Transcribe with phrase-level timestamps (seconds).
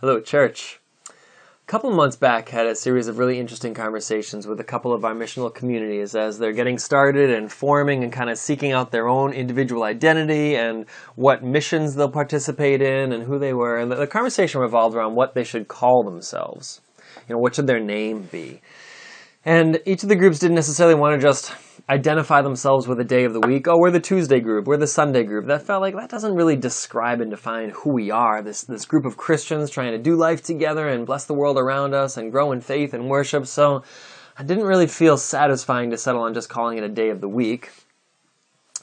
[0.00, 0.80] Hello, church.
[1.08, 1.12] A
[1.66, 5.14] couple months back, had a series of really interesting conversations with a couple of our
[5.14, 9.32] missional communities as they're getting started and forming and kind of seeking out their own
[9.32, 13.78] individual identity and what missions they'll participate in and who they were.
[13.78, 16.80] And the, the conversation revolved around what they should call themselves.
[17.28, 18.62] You know, what should their name be?
[19.44, 21.52] And each of the groups didn't necessarily want to just
[21.88, 23.68] identify themselves with a day of the week.
[23.68, 25.46] Oh, we're the Tuesday group, we're the Sunday group.
[25.46, 28.42] That felt like that doesn't really describe and define who we are.
[28.42, 31.94] This this group of Christians trying to do life together and bless the world around
[31.94, 33.46] us and grow in faith and worship.
[33.46, 33.82] So
[34.38, 37.28] I didn't really feel satisfying to settle on just calling it a day of the
[37.28, 37.70] week.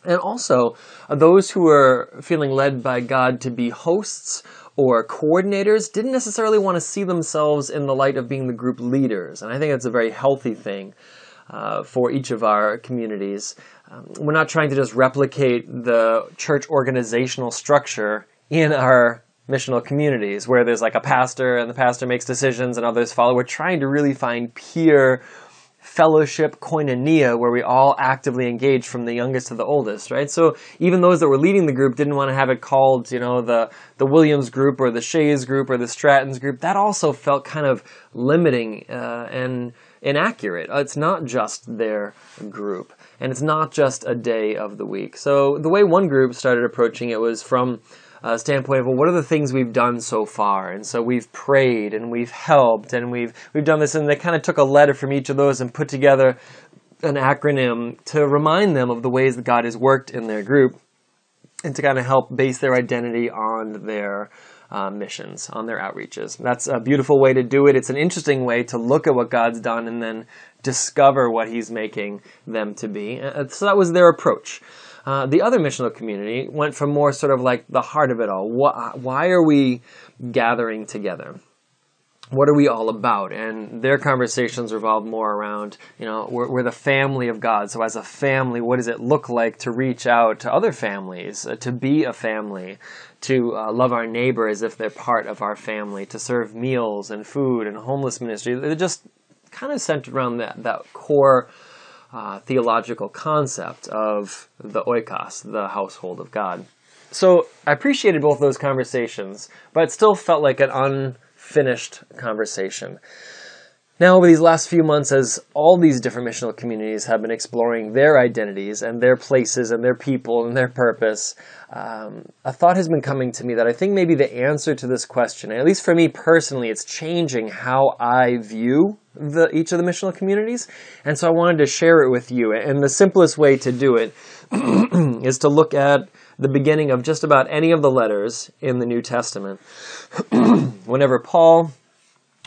[0.04, 0.76] And also,
[1.10, 4.42] uh, those who were feeling led by God to be hosts
[4.76, 8.80] or coordinators didn't necessarily want to see themselves in the light of being the group
[8.80, 9.42] leaders.
[9.42, 10.94] And I think that's a very healthy thing
[11.52, 13.56] uh, for each of our communities.
[13.90, 20.48] Um, we're not trying to just replicate the church organizational structure in our missional communities
[20.48, 23.36] where there's like a pastor and the pastor makes decisions and others follow.
[23.36, 25.24] We're trying to really find peer
[25.92, 30.32] fellowship koinonia where we all actively engage from the youngest to the oldest right?
[30.32, 33.20] So even those that were leading the group didn't want to have it called you
[33.20, 36.62] know the the williams group or the shays group or the strattons group.
[36.62, 40.70] That also felt kind of limiting uh, and inaccurate.
[40.72, 42.14] It's not just their
[42.50, 45.18] group and it's not just a day of the week.
[45.18, 47.82] So the way one group started approaching it was from
[48.24, 50.72] uh, standpoint of well, what are the things we've done so far?
[50.72, 54.36] And so we've prayed and we've helped and we've we've done this, and they kind
[54.36, 56.38] of took a letter from each of those and put together
[57.04, 60.80] an acronym to remind them of the ways that God has worked in their group,
[61.64, 64.30] and to kind of help base their identity on their
[64.70, 66.38] uh, missions, on their outreaches.
[66.38, 67.76] That's a beautiful way to do it.
[67.76, 70.26] It's an interesting way to look at what God's done and then
[70.64, 73.20] discover what He's making them to be.
[73.20, 74.62] Uh, so that was their approach.
[75.06, 78.30] Uh, the other missional community went from more sort of like the heart of it
[78.30, 78.50] all.
[78.50, 79.82] Why, why are we
[80.32, 81.40] gathering together?
[82.30, 83.34] What are we all about?
[83.34, 87.70] And their conversations revolved more around, you know, we're, we're, the family of God.
[87.70, 91.46] So, as a family, what does it look like to reach out to other families,
[91.46, 92.78] uh, to be a family,
[93.22, 97.12] to uh, love our neighbor as if they're part of our family, to serve meals
[97.12, 98.56] and food and homeless ministry?
[98.56, 99.04] They're just
[99.52, 101.50] kind of centered around that, that core
[102.14, 106.66] uh, theological concept of the oikos, the household of God.
[107.12, 113.00] So I appreciated both those conversations, but it still felt like an unfinished conversation.
[114.02, 117.94] Now, over these last few months, as all these different missional communities have been exploring
[117.94, 121.36] their identities and their places and their people and their purpose,
[121.72, 124.88] um, a thought has been coming to me that I think maybe the answer to
[124.88, 129.78] this question, at least for me personally, it's changing how I view the, each of
[129.78, 130.68] the missional communities.
[131.06, 132.54] And so I wanted to share it with you.
[132.54, 134.16] And the simplest way to do it
[135.24, 136.10] is to look at
[136.40, 139.60] the beginning of just about any of the letters in the New Testament.
[140.88, 141.72] Whenever Paul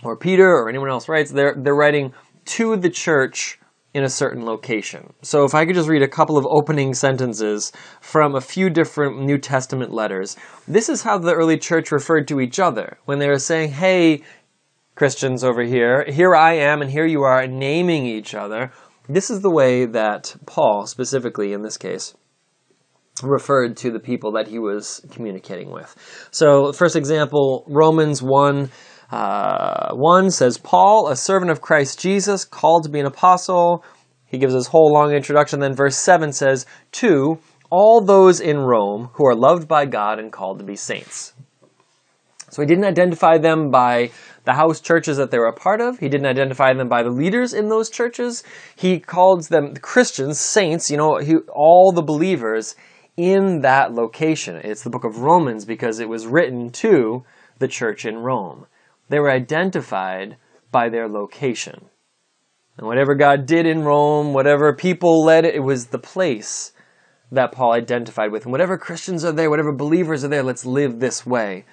[0.04, 2.12] or Peter or anyone else writes, they're, they're writing
[2.44, 3.58] to the church
[3.94, 5.12] in a certain location.
[5.22, 7.70] So if I could just read a couple of opening sentences
[8.00, 12.40] from a few different New Testament letters, this is how the early church referred to
[12.40, 14.22] each other when they were saying, hey,
[14.96, 18.72] Christians over here, here I am and here you are, naming each other.
[19.08, 22.14] This is the way that Paul, specifically in this case,
[23.22, 25.94] referred to the people that he was communicating with.
[26.30, 28.70] So, first example, Romans 1
[29.14, 33.84] uh, 1 says, Paul, a servant of Christ Jesus, called to be an apostle.
[34.26, 35.60] He gives his whole long introduction.
[35.60, 37.38] Then verse 7 says, To
[37.70, 41.32] all those in Rome who are loved by God and called to be saints.
[42.50, 44.10] So he didn't identify them by
[44.46, 46.00] the house churches that they were a part of.
[46.00, 48.42] He didn't identify them by the leaders in those churches.
[48.74, 52.74] He calls them Christians, saints, you know, he, all the believers
[53.16, 54.56] in that location.
[54.56, 57.24] It's the book of Romans because it was written to
[57.60, 58.66] the church in Rome.
[59.08, 60.36] They were identified
[60.70, 61.88] by their location.
[62.76, 66.72] And whatever God did in Rome, whatever people led, it was the place
[67.30, 68.44] that Paul identified with.
[68.44, 71.64] And whatever Christians are there, whatever believers are there, let's live this way.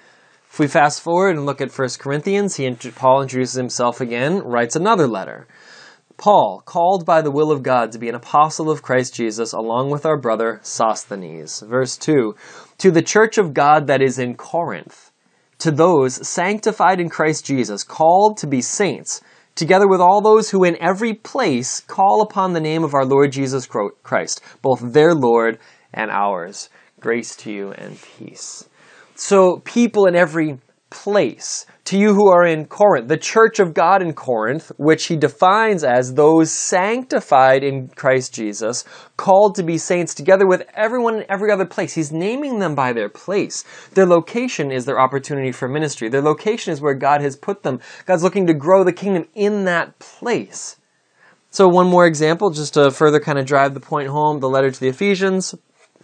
[0.50, 4.76] If we fast forward and look at 1 Corinthians, he, Paul introduces himself again, writes
[4.76, 5.46] another letter.
[6.18, 9.90] Paul, called by the will of God to be an apostle of Christ Jesus, along
[9.90, 11.60] with our brother Sosthenes.
[11.60, 12.36] Verse 2
[12.78, 15.11] To the church of God that is in Corinth
[15.62, 19.20] to those sanctified in Christ Jesus, called to be saints,
[19.54, 23.30] together with all those who in every place call upon the name of our Lord
[23.30, 23.68] Jesus
[24.02, 25.60] Christ, both their Lord
[25.94, 26.68] and ours.
[26.98, 28.68] Grace to you and peace.
[29.14, 30.58] So, people in every
[30.90, 35.16] place, to you who are in Corinth, the church of God in Corinth, which he
[35.16, 38.84] defines as those sanctified in Christ Jesus,
[39.16, 41.94] called to be saints together with everyone in every other place.
[41.94, 43.64] He's naming them by their place.
[43.94, 46.08] Their location is their opportunity for ministry.
[46.08, 47.80] Their location is where God has put them.
[48.06, 50.76] God's looking to grow the kingdom in that place.
[51.50, 54.70] So one more example, just to further kind of drive the point home, the letter
[54.70, 55.54] to the Ephesians,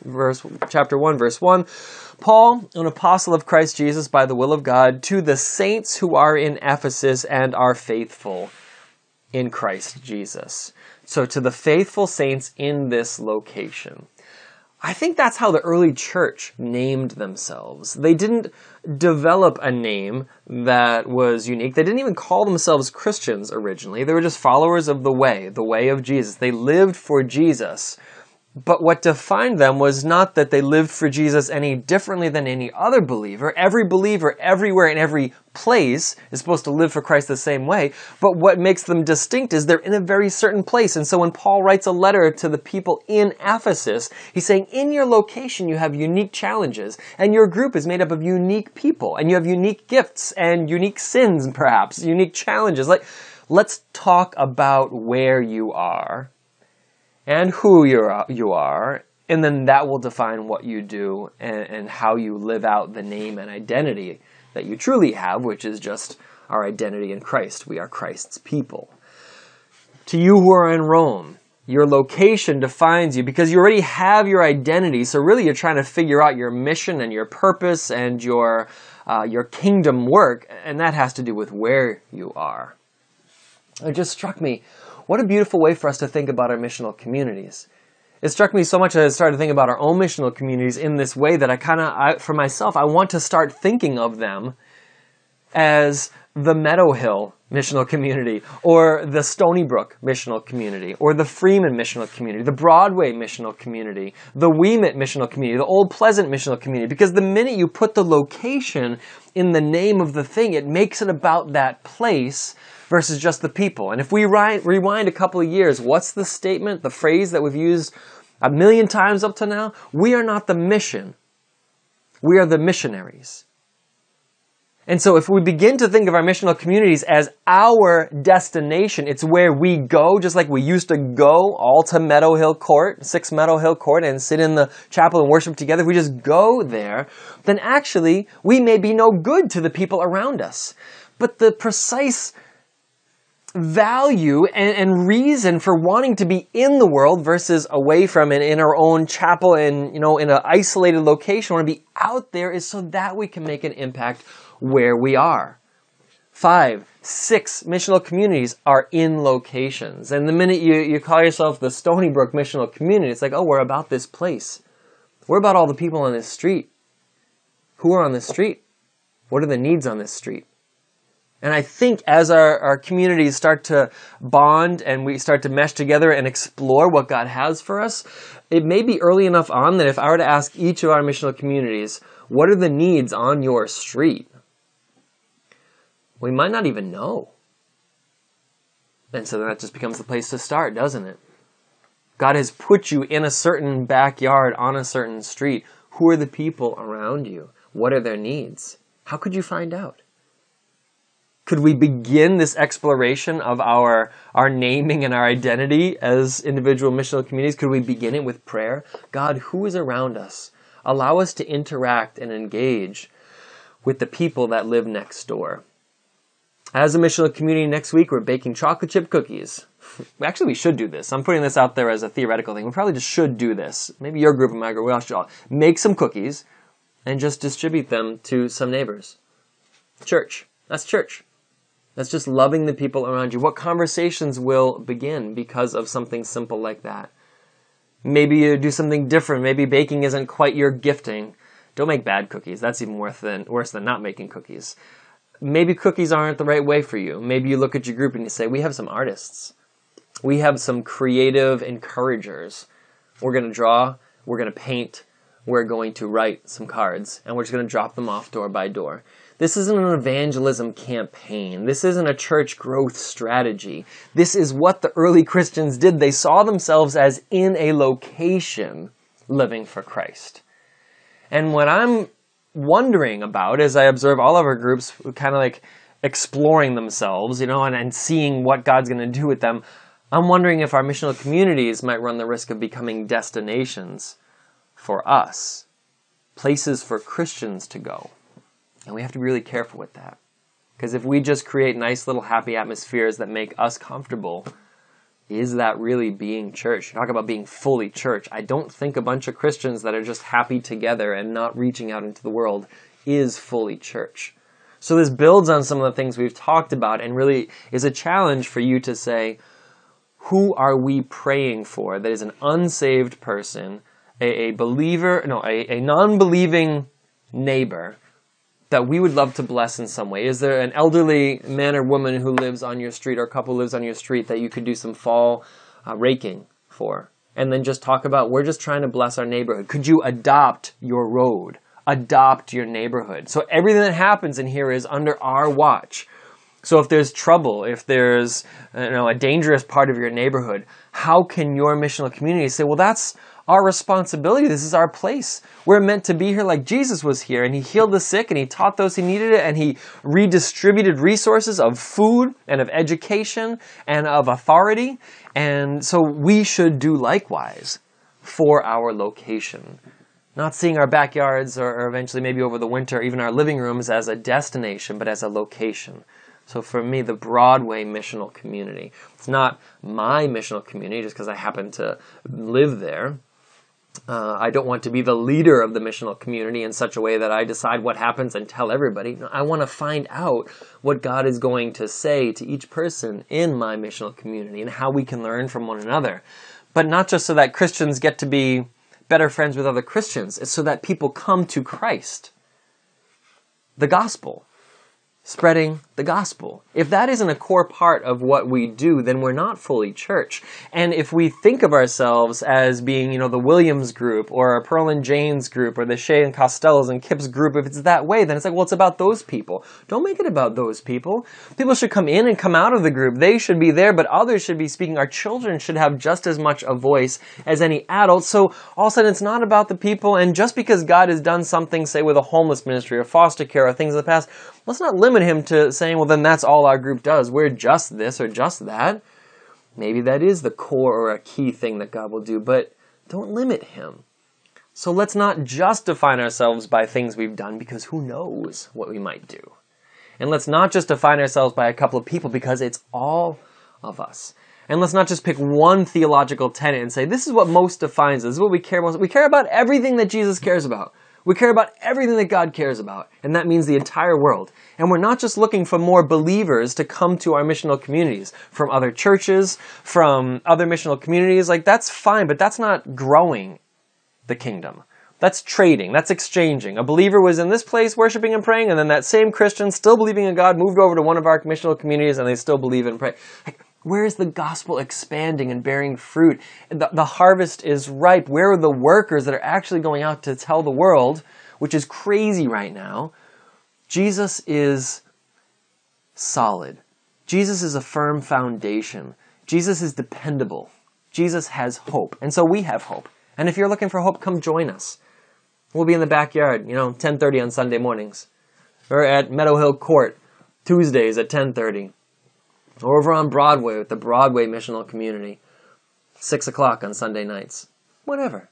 [0.04, 1.64] verse chapter 1 verse 1
[2.20, 6.14] paul an apostle of christ jesus by the will of god to the saints who
[6.14, 8.50] are in ephesus and are faithful
[9.32, 10.72] in christ jesus.
[11.04, 14.06] So to the faithful saints in this location.
[14.80, 17.94] I think that's how the early church named themselves.
[17.94, 18.52] They didn't
[18.98, 21.74] develop a name that was unique.
[21.74, 24.04] They didn't even call themselves christians originally.
[24.04, 26.36] They were just followers of the way the way of jesus.
[26.36, 27.96] They lived for jesus
[28.64, 32.70] but what defined them was not that they lived for Jesus any differently than any
[32.72, 33.56] other believer.
[33.56, 37.92] Every believer, everywhere, in every place, is supposed to live for Christ the same way.
[38.20, 40.96] But what makes them distinct is they're in a very certain place.
[40.96, 44.92] And so when Paul writes a letter to the people in Ephesus, he's saying, in
[44.92, 46.98] your location, you have unique challenges.
[47.18, 49.16] And your group is made up of unique people.
[49.16, 52.88] And you have unique gifts and unique sins, perhaps, unique challenges.
[52.88, 53.04] Like,
[53.48, 56.30] let's talk about where you are
[57.28, 61.88] and who you're, you are, and then that will define what you do and, and
[61.88, 64.18] how you live out the name and identity
[64.54, 67.66] that you truly have, which is just our identity in Christ.
[67.66, 68.88] We are Christ's people.
[70.06, 71.36] To you who are in Rome,
[71.66, 75.04] your location defines you because you already have your identity.
[75.04, 78.68] So really, you're trying to figure out your mission and your purpose and your
[79.06, 82.74] uh, your kingdom work, and that has to do with where you are.
[83.84, 84.62] It just struck me
[85.08, 87.66] what a beautiful way for us to think about our missional communities.
[88.20, 90.76] It struck me so much that I started to think about our own missional communities
[90.76, 94.18] in this way that I kind of, for myself, I want to start thinking of
[94.18, 94.52] them
[95.54, 101.72] as the Meadow Hill missional community, or the Stony Brook missional community, or the Freeman
[101.74, 106.86] missional community, the Broadway missional community, the Ouimet missional community, the Old Pleasant missional community.
[106.86, 108.98] Because the minute you put the location
[109.34, 112.54] in the name of the thing, it makes it about that place
[112.88, 113.92] versus just the people.
[113.92, 117.54] And if we rewind a couple of years, what's the statement, the phrase that we've
[117.54, 117.94] used
[118.42, 119.72] a million times up to now?
[119.92, 121.14] We are not the mission.
[122.22, 123.44] We are the missionaries.
[124.88, 129.22] And so if we begin to think of our missional communities as our destination, it's
[129.22, 133.30] where we go, just like we used to go all to Meadow Hill Court, Six
[133.30, 135.82] Meadow Hill Court, and sit in the chapel and worship together.
[135.82, 137.06] If we just go there,
[137.44, 140.74] then actually we may be no good to the people around us.
[141.18, 142.32] But the precise
[143.58, 148.42] value and, and, reason for wanting to be in the world versus away from it
[148.42, 151.54] in our own chapel and you know in an isolated location.
[151.54, 154.22] Want to be out there is so that we can make an impact
[154.60, 155.58] where we are.
[156.30, 160.12] Five six missional communities are in locations.
[160.12, 163.44] And the minute you, you call yourself the stony brook missional community it's like oh
[163.44, 164.62] we're about this place.
[165.26, 166.70] We're about all the people on this street.
[167.76, 168.62] Who are on this street?
[169.28, 170.46] What are the needs on this street
[171.40, 173.90] and I think as our, our communities start to
[174.20, 178.04] bond and we start to mesh together and explore what God has for us,
[178.50, 181.02] it may be early enough on that if I were to ask each of our
[181.02, 184.28] missional communities, what are the needs on your street?
[186.18, 187.30] We might not even know.
[189.12, 191.18] And so that just becomes the place to start, doesn't it?
[192.18, 195.64] God has put you in a certain backyard on a certain street.
[195.92, 197.50] Who are the people around you?
[197.72, 198.78] What are their needs?
[199.04, 200.02] How could you find out?
[201.48, 207.26] Could we begin this exploration of our our naming and our identity as individual missional
[207.26, 207.56] communities?
[207.56, 208.84] Could we begin it with prayer?
[209.12, 210.50] God who is around us?
[210.84, 213.10] Allow us to interact and engage
[213.82, 215.64] with the people that live next door.
[216.74, 219.64] As a missional community next week we're baking chocolate chip cookies.
[220.22, 221.14] Actually we should do this.
[221.14, 222.66] I'm putting this out there as a theoretical thing.
[222.66, 223.90] We probably just should do this.
[223.98, 226.44] Maybe your group and my group we all should all make some cookies
[227.06, 229.16] and just distribute them to some neighbors.
[230.04, 230.44] Church.
[230.68, 231.24] That's church
[231.98, 233.40] that's just loving the people around you.
[233.40, 237.10] What conversations will begin because of something simple like that?
[238.04, 239.42] Maybe you do something different.
[239.42, 241.34] Maybe baking isn't quite your gifting.
[241.74, 242.60] Don't make bad cookies.
[242.60, 244.76] That's even worse than, worse than not making cookies.
[245.40, 247.20] Maybe cookies aren't the right way for you.
[247.20, 249.54] Maybe you look at your group and you say, We have some artists.
[250.22, 252.68] We have some creative encouragers.
[253.20, 255.02] We're going to draw, we're going to paint,
[255.46, 258.48] we're going to write some cards, and we're just going to drop them off door
[258.48, 259.02] by door.
[259.38, 261.64] This isn't an evangelism campaign.
[261.64, 263.86] This isn't a church growth strategy.
[264.12, 266.00] This is what the early Christians did.
[266.00, 268.90] They saw themselves as in a location
[269.28, 270.42] living for Christ.
[271.30, 272.08] And what I'm
[272.52, 275.62] wondering about as I observe all of our groups kind of like
[276.02, 279.62] exploring themselves, you know, and, and seeing what God's going to do with them.
[280.10, 284.16] I'm wondering if our missional communities might run the risk of becoming destinations
[284.74, 285.66] for us,
[286.34, 288.10] places for Christians to go.
[288.88, 290.18] And we have to be really careful with that.
[290.74, 294.46] Because if we just create nice little happy atmospheres that make us comfortable,
[295.28, 296.88] is that really being church?
[296.88, 298.28] You talk about being fully church.
[298.32, 301.92] I don't think a bunch of Christians that are just happy together and not reaching
[301.92, 302.66] out into the world
[303.04, 304.34] is fully church.
[304.80, 307.90] So this builds on some of the things we've talked about and really is a
[307.90, 309.36] challenge for you to say,
[310.16, 313.82] who are we praying for that is an unsaved person,
[314.18, 316.86] a, a believer, no, a, a non-believing
[317.34, 317.98] neighbor
[318.70, 320.26] that we would love to bless in some way?
[320.26, 323.56] Is there an elderly man or woman who lives on your street or a couple
[323.56, 325.44] lives on your street that you could do some fall
[325.86, 327.10] uh, raking for?
[327.34, 329.68] And then just talk about, we're just trying to bless our neighborhood.
[329.68, 331.58] Could you adopt your road?
[331.86, 333.28] Adopt your neighborhood.
[333.28, 336.06] So everything that happens in here is under our watch.
[336.62, 338.44] So if there's trouble, if there's
[338.74, 342.76] you know a dangerous part of your neighborhood, how can your missional community say, well,
[342.76, 343.16] that's
[343.48, 344.46] our responsibility.
[344.46, 345.40] This is our place.
[345.64, 348.36] We're meant to be here like Jesus was here and he healed the sick and
[348.36, 353.58] he taught those who needed it and he redistributed resources of food and of education
[353.86, 354.98] and of authority.
[355.34, 357.78] And so we should do likewise
[358.20, 359.80] for our location.
[360.36, 363.88] Not seeing our backyards or, or eventually maybe over the winter, even our living rooms
[363.90, 366.04] as a destination, but as a location.
[366.44, 371.34] So for me, the Broadway missional community, it's not my missional community just because I
[371.34, 371.98] happen to
[372.30, 373.18] live there.
[374.06, 377.00] Uh, I don't want to be the leader of the missional community in such a
[377.00, 379.16] way that I decide what happens and tell everybody.
[379.16, 380.48] No, I want to find out
[380.82, 384.90] what God is going to say to each person in my missional community and how
[384.90, 386.22] we can learn from one another.
[386.74, 388.66] But not just so that Christians get to be
[389.08, 392.30] better friends with other Christians, it's so that people come to Christ.
[393.76, 394.44] The gospel
[395.28, 396.64] spreading the gospel.
[396.72, 400.42] If that isn't a core part of what we do, then we're not fully church.
[400.72, 404.64] And if we think of ourselves as being, you know, the Williams group or a
[404.64, 408.06] Pearl and Jane's group or the Shea and Costellos and Kip's group, if it's that
[408.06, 409.66] way, then it's like, well, it's about those people.
[409.86, 411.26] Don't make it about those people.
[411.58, 413.16] People should come in and come out of the group.
[413.16, 414.96] They should be there, but others should be speaking.
[414.96, 418.24] Our children should have just as much a voice as any adult.
[418.24, 420.16] So all of a sudden, it's not about the people.
[420.16, 423.66] And just because God has done something, say with a homeless ministry or foster care
[423.66, 424.30] or things of the past,
[424.68, 427.30] let's not limit him to saying, well, then that's all our group does.
[427.30, 429.02] We're just this or just that.
[429.76, 432.74] Maybe that is the core or a key thing that God will do, but
[433.08, 434.04] don't limit him.
[434.74, 438.98] So let's not just define ourselves by things we've done because who knows what we
[438.98, 439.40] might do.
[440.20, 443.38] And let's not just define ourselves by a couple of people because it's all
[443.82, 444.34] of us.
[444.68, 448.24] And let's not just pick one theological tenet and say, this is what most defines
[448.24, 448.30] us.
[448.30, 449.00] This is what we care most.
[449.00, 450.92] We care about everything that Jesus cares about.
[451.28, 454.50] We care about everything that God cares about, and that means the entire world.
[454.78, 458.70] And we're not just looking for more believers to come to our missional communities from
[458.70, 461.46] other churches, from other missional communities.
[461.46, 463.58] Like, that's fine, but that's not growing
[464.26, 464.84] the kingdom.
[465.18, 465.92] That's trading.
[465.92, 466.78] That's exchanging.
[466.78, 469.98] A believer was in this place worshiping and praying, and then that same Christian, still
[469.98, 472.86] believing in God, moved over to one of our missional communities, and they still believe
[472.86, 473.12] and pray.
[473.44, 476.40] Like, where is the gospel expanding and bearing fruit?
[476.68, 478.28] The, the harvest is ripe.
[478.28, 481.22] Where are the workers that are actually going out to tell the world,
[481.58, 483.12] which is crazy right now?
[483.88, 485.02] Jesus is
[486.14, 486.78] solid.
[487.26, 489.14] Jesus is a firm foundation.
[489.46, 490.70] Jesus is dependable.
[491.10, 492.16] Jesus has hope.
[492.20, 493.08] And so we have hope.
[493.36, 494.98] And if you're looking for hope, come join us.
[495.72, 498.28] We'll be in the backyard, you know, 10:30 on Sunday mornings.
[498.90, 500.18] Or at Meadow Hill Court,
[500.64, 501.92] Tuesdays at 10:30
[502.82, 505.40] or over on Broadway with the Broadway Missional Community,
[506.14, 507.68] 6 o'clock on Sunday nights.
[508.04, 508.48] Whatever.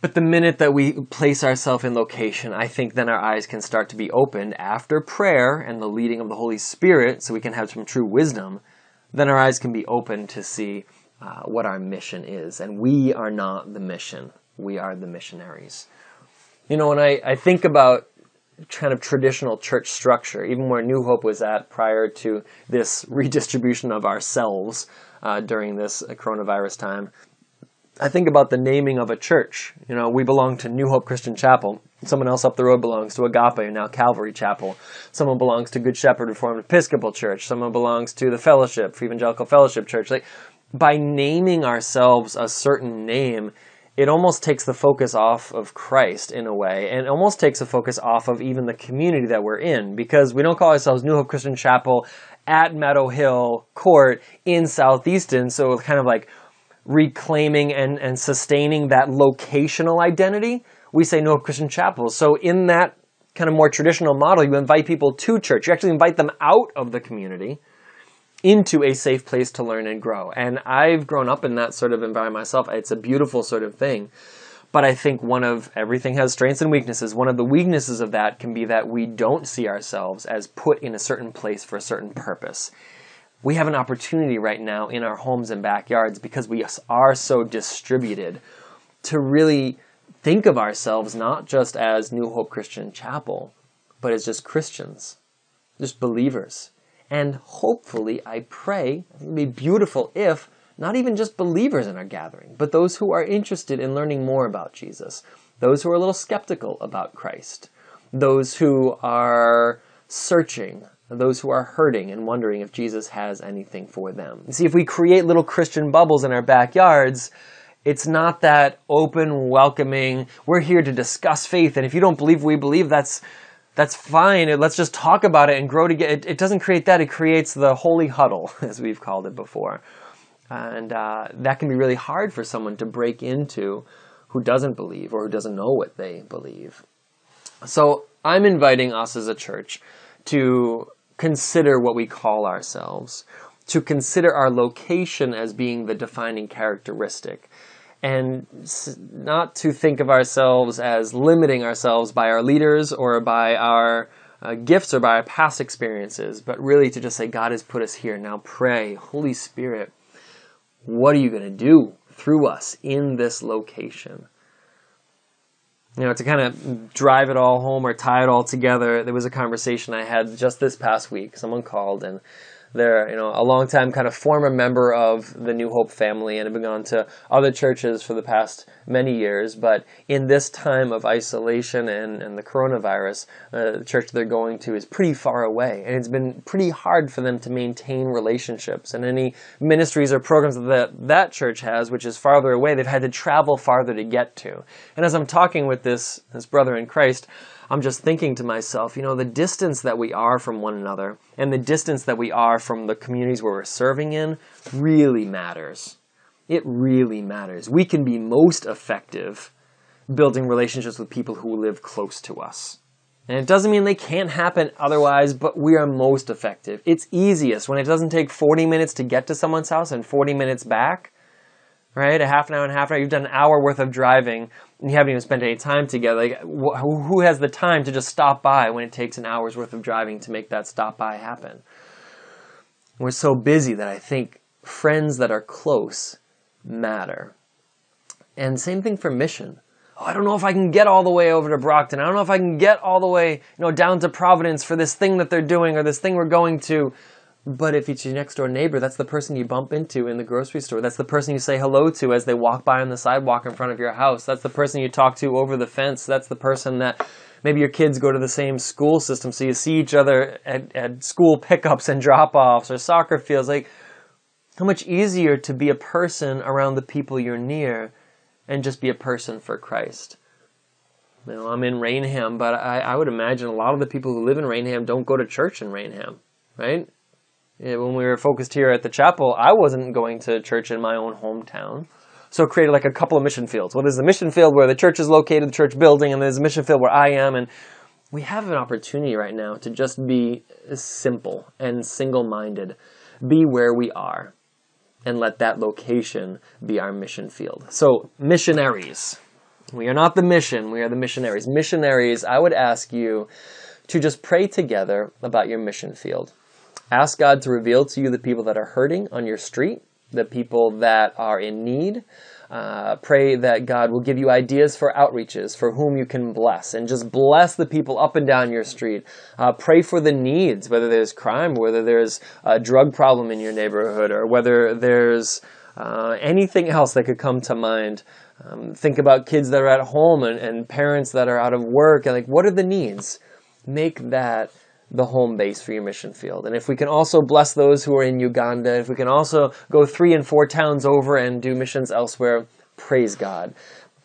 [0.00, 3.62] But the minute that we place ourselves in location, I think then our eyes can
[3.62, 7.40] start to be opened after prayer and the leading of the Holy Spirit, so we
[7.40, 8.60] can have some true wisdom.
[9.14, 10.84] Then our eyes can be open to see
[11.22, 12.60] uh, what our mission is.
[12.60, 15.86] And we are not the mission, we are the missionaries.
[16.68, 18.06] You know, when I, I think about
[18.68, 23.92] kind of traditional church structure, even where New Hope was at prior to this redistribution
[23.92, 24.86] of ourselves
[25.22, 27.10] uh, during this coronavirus time.
[28.00, 29.72] I think about the naming of a church.
[29.88, 31.80] You know, we belong to New Hope Christian Chapel.
[32.04, 34.76] Someone else up the road belongs to Agape and now Calvary Chapel.
[35.12, 37.46] Someone belongs to Good Shepherd Reformed Episcopal Church.
[37.46, 40.10] Someone belongs to the Fellowship, Evangelical Fellowship Church.
[40.10, 40.24] Like,
[40.72, 43.52] by naming ourselves a certain name,
[43.96, 47.66] it almost takes the focus off of Christ in a way, and almost takes the
[47.66, 51.14] focus off of even the community that we're in, because we don't call ourselves New
[51.14, 52.06] Hope Christian Chapel
[52.46, 56.28] at Meadow Hill Court in South Easton, so it's kind of like
[56.84, 60.64] reclaiming and, and sustaining that locational identity.
[60.92, 62.14] we say New Hope Christian chapels.
[62.14, 62.96] So in that
[63.34, 65.66] kind of more traditional model, you invite people to church.
[65.66, 67.58] You actually invite them out of the community
[68.44, 70.30] into a safe place to learn and grow.
[70.32, 72.68] And I've grown up in that sort of environment myself.
[72.68, 74.10] It's a beautiful sort of thing.
[74.70, 77.14] But I think one of everything has strengths and weaknesses.
[77.14, 80.82] One of the weaknesses of that can be that we don't see ourselves as put
[80.82, 82.70] in a certain place for a certain purpose.
[83.42, 87.44] We have an opportunity right now in our homes and backyards because we are so
[87.44, 88.40] distributed
[89.04, 89.78] to really
[90.22, 93.54] think of ourselves not just as New Hope Christian Chapel,
[94.02, 95.16] but as just Christians,
[95.78, 96.70] just believers.
[97.10, 102.04] And hopefully, I pray, it would be beautiful if not even just believers in our
[102.04, 105.22] gathering, but those who are interested in learning more about Jesus,
[105.60, 107.70] those who are a little skeptical about Christ,
[108.12, 114.10] those who are searching, those who are hurting and wondering if Jesus has anything for
[114.10, 114.50] them.
[114.50, 117.30] See, if we create little Christian bubbles in our backyards,
[117.84, 122.42] it's not that open, welcoming, we're here to discuss faith, and if you don't believe
[122.42, 123.20] we believe, that's
[123.74, 124.48] that's fine.
[124.60, 126.12] Let's just talk about it and grow together.
[126.12, 127.00] It, it doesn't create that.
[127.00, 129.82] It creates the holy huddle, as we've called it before.
[130.50, 133.84] And uh, that can be really hard for someone to break into
[134.28, 136.84] who doesn't believe or who doesn't know what they believe.
[137.64, 139.80] So I'm inviting us as a church
[140.26, 143.24] to consider what we call ourselves,
[143.68, 147.48] to consider our location as being the defining characteristic
[148.04, 148.46] and
[149.10, 154.10] not to think of ourselves as limiting ourselves by our leaders or by our
[154.42, 157.80] uh, gifts or by our past experiences, but really to just say, God has put
[157.80, 158.18] us here.
[158.18, 159.90] Now pray, Holy Spirit,
[160.84, 164.26] what are you going to do through us in this location?
[165.96, 169.14] You know, to kind of drive it all home or tie it all together, there
[169.14, 171.38] was a conversation I had just this past week.
[171.38, 172.20] Someone called and
[172.74, 176.38] they're you know a long time kind of former member of the New Hope family
[176.38, 179.54] and have been gone to other churches for the past many years.
[179.54, 184.58] But in this time of isolation and, and the coronavirus, uh, the church they're going
[184.60, 188.92] to is pretty far away, and it's been pretty hard for them to maintain relationships.
[188.92, 193.02] And any ministries or programs that that church has, which is farther away, they've had
[193.02, 194.64] to travel farther to get to.
[194.96, 197.26] And as I'm talking with this this brother in Christ.
[197.70, 201.18] I'm just thinking to myself, you know, the distance that we are from one another
[201.38, 204.38] and the distance that we are from the communities where we're serving in
[204.72, 205.96] really matters.
[206.48, 207.70] It really matters.
[207.70, 209.50] We can be most effective
[210.12, 212.80] building relationships with people who live close to us.
[213.26, 216.82] And it doesn't mean they can't happen otherwise, but we are most effective.
[216.84, 220.34] It's easiest when it doesn't take 40 minutes to get to someone's house and 40
[220.34, 221.13] minutes back
[221.94, 222.20] right?
[222.20, 223.00] A half an hour and a half an hour.
[223.00, 226.16] You've done an hour worth of driving, and you haven't even spent any time together.
[226.16, 229.56] Like, wh- who has the time to just stop by when it takes an hour's
[229.56, 231.62] worth of driving to make that stop by happen?
[232.98, 236.16] We're so busy that I think friends that are close
[236.64, 237.34] matter.
[238.36, 239.60] And same thing for mission.
[239.96, 242.00] Oh, I don't know if I can get all the way over to Brockton.
[242.00, 244.64] I don't know if I can get all the way, you know, down to Providence
[244.64, 246.92] for this thing that they're doing or this thing we're going to.
[247.46, 250.24] But if it's your next door neighbor, that's the person you bump into in the
[250.24, 250.80] grocery store.
[250.80, 253.52] That's the person you say hello to as they walk by on the sidewalk in
[253.52, 254.24] front of your house.
[254.24, 256.06] That's the person you talk to over the fence.
[256.06, 257.06] That's the person that
[257.42, 260.74] maybe your kids go to the same school system, so you see each other at,
[260.74, 263.48] at school pickups and drop offs or soccer fields.
[263.48, 263.68] Like,
[264.56, 267.92] how much easier to be a person around the people you're near
[268.48, 270.16] and just be a person for Christ.
[271.26, 274.12] You know, I'm in Raynham, but I, I would imagine a lot of the people
[274.12, 276.20] who live in Raynham don't go to church in Raynham,
[276.58, 276.88] right?
[277.60, 280.80] Uh, when we were focused here at the chapel, I wasn't going to church in
[280.80, 281.86] my own hometown.
[282.30, 283.74] So created like a couple of mission fields.
[283.76, 286.38] Well, there's a mission field where the church is located, the church building, and there's
[286.38, 287.36] a mission field where I am.
[287.36, 287.46] And
[288.10, 292.74] we have an opportunity right now to just be simple and single minded,
[293.26, 294.34] be where we are,
[295.06, 297.66] and let that location be our mission field.
[297.70, 299.16] So, missionaries.
[299.72, 301.46] We are not the mission, we are the missionaries.
[301.48, 303.28] Missionaries, I would ask you
[303.86, 306.32] to just pray together about your mission field.
[306.90, 310.24] Ask God to reveal to you the people that are hurting on your street, the
[310.24, 312.04] people that are in need.
[312.50, 316.74] Uh, pray that God will give you ideas for outreaches for whom you can bless
[316.74, 319.04] and just bless the people up and down your street.
[319.38, 323.52] Uh, pray for the needs, whether there's crime, whether there's a drug problem in your
[323.52, 325.40] neighborhood, or whether there's
[325.76, 328.04] uh, anything else that could come to mind.
[328.44, 331.64] Um, think about kids that are at home and, and parents that are out of
[331.64, 332.06] work.
[332.06, 333.18] And like, what are the needs?
[333.66, 334.52] Make that
[334.94, 336.46] the home base for your mission field.
[336.46, 339.52] And if we can also bless those who are in Uganda, if we can also
[339.70, 343.54] go three and four towns over and do missions elsewhere, praise God.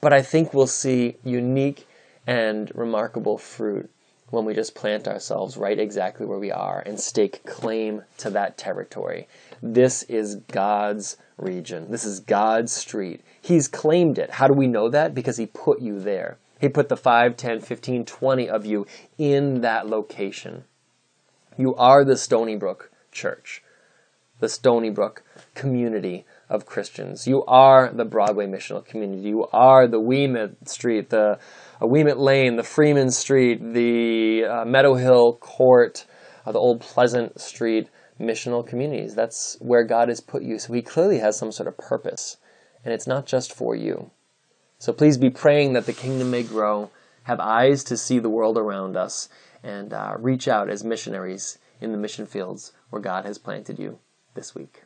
[0.01, 1.87] But I think we'll see unique
[2.25, 3.89] and remarkable fruit
[4.31, 8.57] when we just plant ourselves right exactly where we are and stake claim to that
[8.57, 9.27] territory.
[9.61, 11.91] This is God's region.
[11.91, 13.21] This is God's street.
[13.41, 14.31] He's claimed it.
[14.31, 15.13] How do we know that?
[15.13, 16.37] Because He put you there.
[16.59, 18.85] He put the 5, 10, 15, 20 of you
[19.17, 20.65] in that location.
[21.59, 23.61] You are the Stony Brook Church,
[24.39, 25.23] the Stony Brook
[25.55, 27.27] community of Christians.
[27.27, 29.27] You are the Broadway missional community.
[29.27, 31.37] You are the Ouimet Street, the
[31.81, 36.05] uh, Ouimet Lane, the Freeman Street, the uh, Meadow Hill Court,
[36.45, 39.13] uh, the Old Pleasant Street missional communities.
[39.13, 40.59] That's where God has put you.
[40.59, 42.37] So He clearly has some sort of purpose,
[42.85, 44.11] and it's not just for you.
[44.77, 46.89] So please be praying that the kingdom may grow,
[47.23, 49.29] have eyes to see the world around us,
[49.63, 53.99] and uh, reach out as missionaries in the mission fields where God has planted you
[54.33, 54.83] this week.